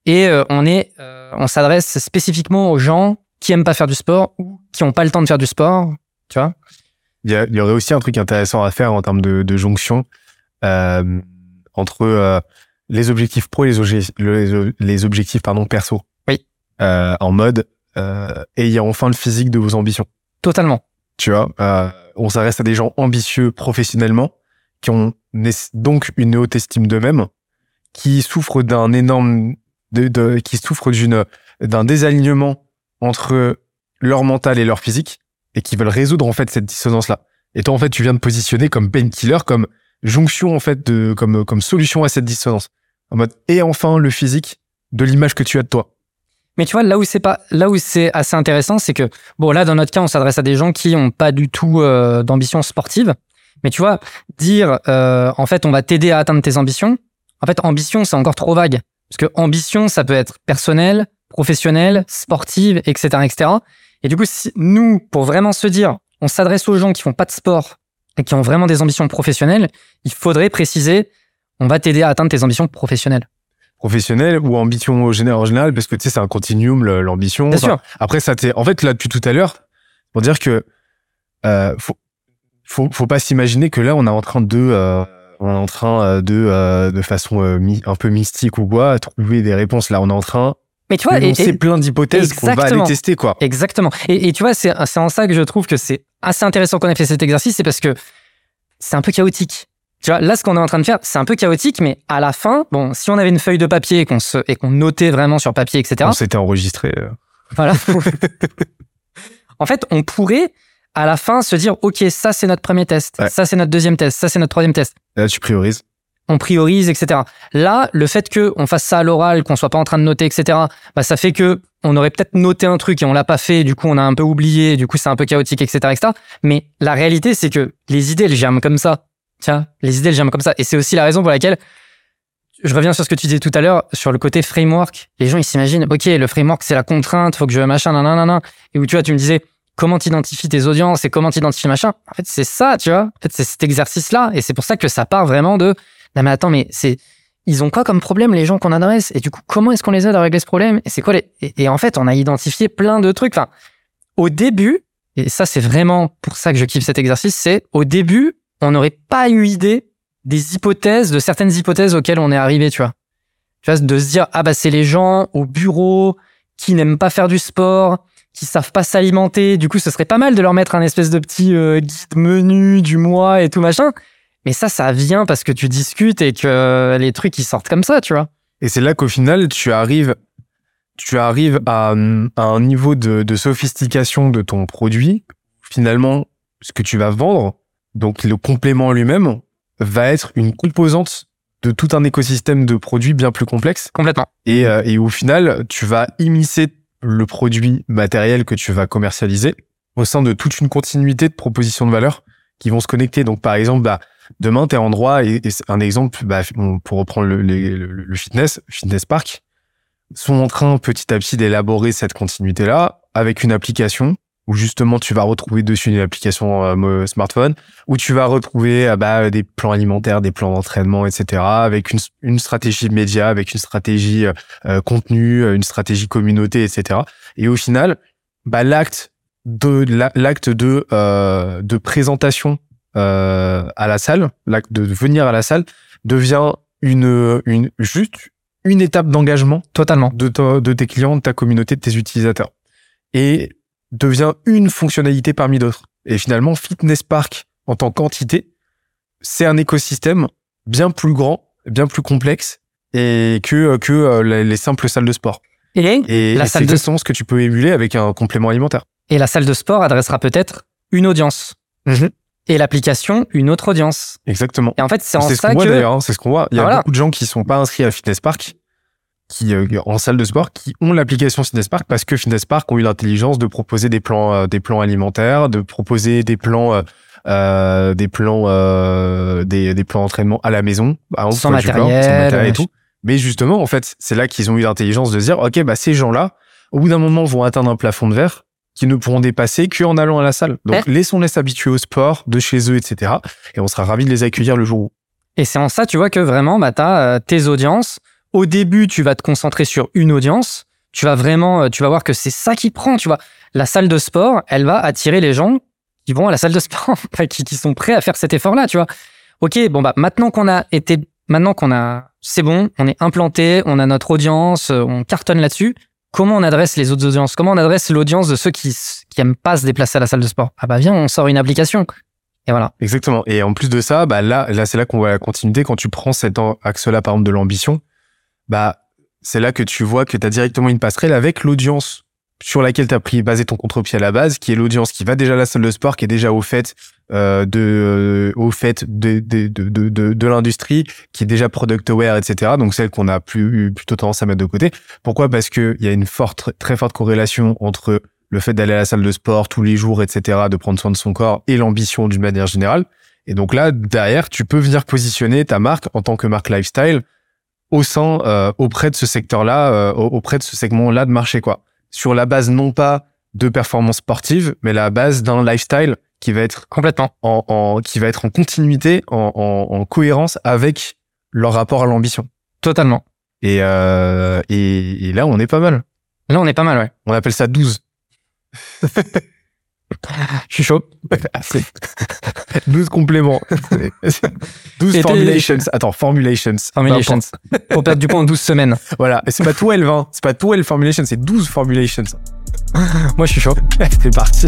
[0.05, 3.95] Et euh, on est, euh, on s'adresse spécifiquement aux gens qui aiment pas faire du
[3.95, 5.93] sport ou qui ont pas le temps de faire du sport,
[6.29, 6.53] tu vois.
[7.23, 10.05] il y, aurait aussi un truc intéressant à faire en termes de, jonction
[10.63, 11.21] euh,
[11.73, 12.41] entre
[12.89, 16.01] les objectifs pro et les, les objectifs pardon perso.
[16.27, 16.45] Oui.
[16.81, 17.67] Euh, en mode
[17.97, 20.05] euh, ayez enfin le physique de vos ambitions.
[20.41, 20.83] Totalement.
[21.17, 24.31] Tu vois, euh, on s'adresse à des gens ambitieux professionnellement
[24.81, 25.13] qui ont
[25.73, 27.25] donc une haute estime d'eux-mêmes,
[27.93, 29.55] qui souffrent d'un énorme,
[29.91, 31.25] de, de- qui souffrent d'une
[31.59, 32.63] d'un désalignement
[33.01, 33.59] entre
[33.99, 35.19] leur mental et leur physique
[35.55, 37.21] et qui veulent résoudre en fait cette dissonance là.
[37.55, 39.65] Et toi en fait tu viens de positionner comme painkiller, comme
[40.03, 42.69] jonction en fait de comme comme solution à cette dissonance.
[43.09, 44.59] En mode et enfin le physique
[44.91, 45.93] de l'image que tu as de toi.
[46.57, 49.51] Mais tu vois, là où c'est pas, là où c'est assez intéressant, c'est que bon,
[49.51, 52.23] là dans notre cas, on s'adresse à des gens qui ont pas du tout euh,
[52.23, 53.13] d'ambition sportive.
[53.63, 53.99] Mais tu vois,
[54.37, 56.97] dire euh, en fait, on va t'aider à atteindre tes ambitions.
[57.41, 62.03] En fait, ambition, c'est encore trop vague parce que ambition, ça peut être personnel, professionnel,
[62.07, 63.49] sportive, etc., etc.
[64.03, 67.13] Et du coup, si nous, pour vraiment se dire, on s'adresse aux gens qui font
[67.13, 67.77] pas de sport
[68.17, 69.67] et qui ont vraiment des ambitions professionnelles,
[70.03, 71.09] il faudrait préciser,
[71.59, 73.27] on va t'aider à atteindre tes ambitions professionnelles.
[73.77, 77.49] Professionnel ou ambition au général, en général parce que tu sais c'est un continuum l'ambition.
[77.49, 77.77] Bien Enfin, sûr.
[77.99, 78.51] Après, ça t'est.
[78.55, 79.57] En fait, là, depuis tout à l'heure,
[80.13, 80.65] pour dire que
[81.45, 81.95] euh, faut,
[82.63, 85.03] faut, faut pas s'imaginer que là, on est en train de, euh,
[85.39, 89.43] on est en train euh, de, euh, de façon un peu mystique ou quoi, trouver
[89.43, 89.91] des réponses.
[89.91, 90.55] Là, on est en train
[90.89, 93.37] Mais tu vois, et- d'énoncer et- plein d'hypothèses qu'on va aller tester, quoi.
[93.41, 93.91] Exactement.
[94.07, 96.89] Et, et tu vois, c'est en ça que je trouve que c'est assez intéressant qu'on
[96.89, 97.93] ait fait cet exercice, c'est parce que
[98.79, 99.67] c'est un peu chaotique.
[100.03, 101.97] Tu vois, là, ce qu'on est en train de faire, c'est un peu chaotique, mais
[102.07, 104.55] à la fin, bon, si on avait une feuille de papier et qu'on se, et
[104.55, 105.95] qu'on notait vraiment sur papier, etc.
[106.03, 106.93] On s'était enregistré.
[106.97, 107.09] euh.
[107.55, 107.73] Voilà.
[109.59, 110.53] en fait, on pourrait
[110.93, 113.29] à la fin se dire, ok, ça c'est notre premier test, Ouais.
[113.29, 114.95] ça c'est notre deuxième test, ça c'est notre troisième test.
[115.15, 115.81] Là, tu priorises.
[116.29, 117.21] On priorise, etc.
[117.53, 120.03] Là, le fait que on fasse ça à l'oral, qu'on soit pas en train de
[120.03, 120.57] noter, etc.
[120.95, 123.63] Bah, ça fait que on aurait peut-être noté un truc et on l'a pas fait.
[123.63, 124.77] Du coup, on a un peu oublié.
[124.77, 126.13] Du coup, c'est un peu chaotique, etc., etc.
[126.43, 129.05] Mais la réalité, c'est que les idées, elles germent comme ça.
[129.39, 130.53] Tiens, les idées, elles germent comme ça.
[130.57, 131.57] Et c'est aussi la raison pour laquelle
[132.63, 135.09] je reviens sur ce que tu disais tout à l'heure sur le côté framework.
[135.19, 138.41] Les gens, ils s'imaginent, ok, le framework, c'est la contrainte, faut que je machin, nanana.
[138.73, 139.41] Et où tu vois, tu me disais,
[139.75, 141.93] comment t'identifies tes audiences et comment t'identifies machin.
[142.11, 143.03] En fait, c'est ça, tu vois.
[143.03, 144.31] En fait, c'est cet exercice-là.
[144.33, 145.75] Et c'est pour ça que ça part vraiment de,
[146.17, 146.97] non, mais attends, mais c'est,
[147.45, 149.11] ils ont quoi comme problème, les gens qu'on adresse?
[149.15, 150.81] Et du coup, comment est-ce qu'on les aide à régler ce problème?
[150.83, 153.37] Et c'est quoi les, et, en fait, on a identifié plein de trucs.
[153.37, 153.47] Enfin,
[154.17, 154.79] au début,
[155.15, 158.71] et ça, c'est vraiment pour ça que je kiffe cet exercice, c'est au début, on
[158.71, 159.85] n'aurait pas eu idée
[160.25, 162.93] des hypothèses, de certaines hypothèses auxquelles on est arrivé, tu vois.
[163.61, 166.17] Tu vois, de se dire, ah bah, c'est les gens au bureau
[166.57, 168.03] qui n'aiment pas faire du sport,
[168.33, 169.57] qui savent pas s'alimenter.
[169.57, 172.15] Du coup, ce serait pas mal de leur mettre un espèce de petit euh, guide
[172.15, 173.91] menu du mois et tout machin.
[174.47, 177.83] Mais ça, ça vient parce que tu discutes et que les trucs, ils sortent comme
[177.83, 178.29] ça, tu vois.
[178.61, 180.15] Et c'est là qu'au final, tu arrives,
[180.95, 185.25] tu arrives à, un- à un niveau de, de sophistication de ton produit.
[185.69, 186.27] Finalement,
[186.61, 187.57] ce que tu vas vendre,
[187.93, 189.41] donc le complément lui-même,
[189.81, 191.25] va être une composante
[191.61, 193.89] de tout un écosystème de produits bien plus complexe.
[193.93, 194.27] Complètement.
[194.45, 196.67] Et, euh, et au final, tu vas immiscer
[197.01, 199.55] le produit matériel que tu vas commercialiser
[199.97, 202.23] au sein de toute une continuité de propositions de valeur
[202.59, 203.25] qui vont se connecter.
[203.25, 203.99] Donc, par exemple, bah,
[204.39, 206.41] demain, tu es en droit, et, un exemple, bah,
[206.83, 209.43] pour reprendre le, fitness, Fitness Park,
[210.15, 214.15] sont en train petit à petit d'élaborer cette continuité-là avec une application
[214.47, 217.53] où justement tu vas retrouver dessus une application euh, smartphone,
[217.87, 222.39] où tu vas retrouver euh, bah, des plans alimentaires, des plans d'entraînement, etc., avec une,
[222.39, 224.25] stratégie média, avec une stratégie
[224.65, 227.01] euh, contenu, une stratégie communauté, etc.
[227.35, 227.97] Et au final,
[228.45, 229.11] bah, l'acte
[229.43, 232.57] de la- l'acte de de présentation
[232.97, 235.63] euh, à la salle, de venir à la salle
[236.05, 238.29] devient une une juste
[238.65, 240.11] une étape d'engagement Totalement.
[240.13, 242.49] de, ta- de tes clients, de ta communauté, de tes utilisateurs.
[243.13, 243.49] Et
[243.93, 245.83] devient une fonctionnalité parmi d'autres.
[246.05, 248.49] Et finalement, Fitness Park, en tant qu'entité,
[249.21, 250.27] c'est un écosystème
[250.65, 252.59] bien plus grand, bien plus complexe
[252.93, 255.41] et que, que euh, les les simples salles de sport.
[255.75, 258.83] Et, Et, La et salle de- ce que tu peux émuler avec un complément alimentaire.
[259.09, 261.53] et la salle de sport adressera peut-être une audience.
[262.47, 264.17] Et l'application, une autre audience.
[264.25, 264.73] Exactement.
[264.77, 265.67] Et en fait, c'est en ce ça qu'on que...
[265.67, 266.47] d'ailleurs, hein, c'est ce qu'on voit.
[266.51, 266.77] Il y a Ah, voilà.
[266.77, 268.55] beaucoup de gens qui sont pas inscrits à Fitness Park,
[269.27, 272.71] qui euh, en salle de sport, qui ont l'application Fitness Park parce que Fitness Park
[272.71, 276.73] ont eu l'intelligence de proposer des plans, euh, des plans alimentaires, de proposer des plans,
[276.73, 276.81] euh,
[277.27, 282.03] euh, des plans, euh, des, des plans d'entraînement à la maison, par exemple, Sans matériel,
[282.03, 282.53] sans matériel et ouais.
[282.53, 282.67] tout.
[283.03, 285.93] Mais justement, en fait, c'est là qu'ils ont eu l'intelligence de dire, ok, bah ces
[285.93, 286.31] gens-là,
[286.71, 288.43] au bout d'un moment, vont atteindre un plafond de verre
[288.77, 290.57] qu'ils ne pourront dépasser qu'en allant à la salle.
[290.65, 293.13] Donc, laissons-les s'habituer au sport de chez eux, etc.
[293.55, 294.91] Et on sera ravis de les accueillir le jour où.
[295.35, 297.99] Et c'est en ça, tu vois, que vraiment, bah, tu as tes audiences.
[298.33, 300.65] Au début, tu vas te concentrer sur une audience.
[300.91, 303.17] Tu vas vraiment, euh, tu vas voir que c'est ça qui prend, tu vois.
[303.53, 305.59] La salle de sport, elle va attirer les gens
[306.05, 306.97] qui vont à la salle de sport,
[307.29, 308.87] qui, qui sont prêts à faire cet effort-là, tu vois.
[309.41, 313.61] Ok, bon bah maintenant qu'on a été, maintenant qu'on a, c'est bon, on est implanté,
[313.65, 315.75] on a notre audience, euh, on cartonne là-dessus.
[316.11, 317.35] Comment on adresse les autres audiences?
[317.35, 318.75] Comment on adresse l'audience de ceux qui
[319.09, 320.51] qui aiment pas se déplacer à la salle de sport?
[320.57, 321.85] Ah bah viens, on sort une application.
[322.47, 322.73] Et voilà.
[322.79, 323.23] Exactement.
[323.25, 325.63] Et en plus de ça, bah là, là c'est là qu'on voit la continuité.
[325.63, 327.81] Quand tu prends cet axe-là, par exemple, de l'ambition,
[328.47, 328.77] bah
[329.21, 332.03] c'est là que tu vois que tu as directement une passerelle avec l'audience
[332.41, 335.03] sur laquelle tu as pris basé ton contre-pied à la base, qui est l'audience qui
[335.03, 336.75] va déjà à la salle de sport, qui est déjà au fait
[337.11, 342.17] euh, de euh, au fait de de de de, l'industrie, qui est déjà product aware,
[342.17, 342.53] etc.
[342.59, 344.71] Donc celle qu'on a plus plutôt tendance à mettre de côté.
[345.03, 345.29] Pourquoi?
[345.29, 348.77] Parce que il y a une forte très forte corrélation entre le fait d'aller à
[348.77, 351.57] la salle de sport tous les jours, etc., de prendre soin de son corps et
[351.57, 352.85] l'ambition d'une manière générale.
[353.25, 357.01] Et donc là, derrière, tu peux venir positionner ta marque en tant que marque lifestyle
[357.71, 361.63] au sein, euh, auprès de ce secteur-là, euh, auprès de ce segment-là de marché, quoi
[361.91, 366.41] sur la base non pas de performance sportive, mais la base d'un lifestyle qui va
[366.41, 370.97] être complètement en, en qui va être en continuité, en, en, en cohérence avec
[371.31, 372.27] leur rapport à l'ambition.
[372.61, 373.05] Totalement.
[373.41, 375.83] Et, euh, et, et, là, on est pas mal.
[376.29, 376.91] Là, on est pas mal, ouais.
[377.05, 377.79] On appelle ça 12.
[380.49, 380.83] Je suis chaud.
[382.67, 383.41] 12 compléments.
[384.79, 385.57] 12 formulations.
[385.71, 386.55] Attends, formulations.
[386.73, 387.19] Formulations.
[387.69, 388.75] Pour perdre du poids en 12 semaines.
[388.97, 389.21] Voilà.
[389.27, 390.07] Et c'est pas 12, hein.
[390.11, 392.03] C'est pas 12 formulations, c'est 12 formulations.
[393.17, 393.55] Moi, je suis chaud.
[394.01, 394.47] c'est parti.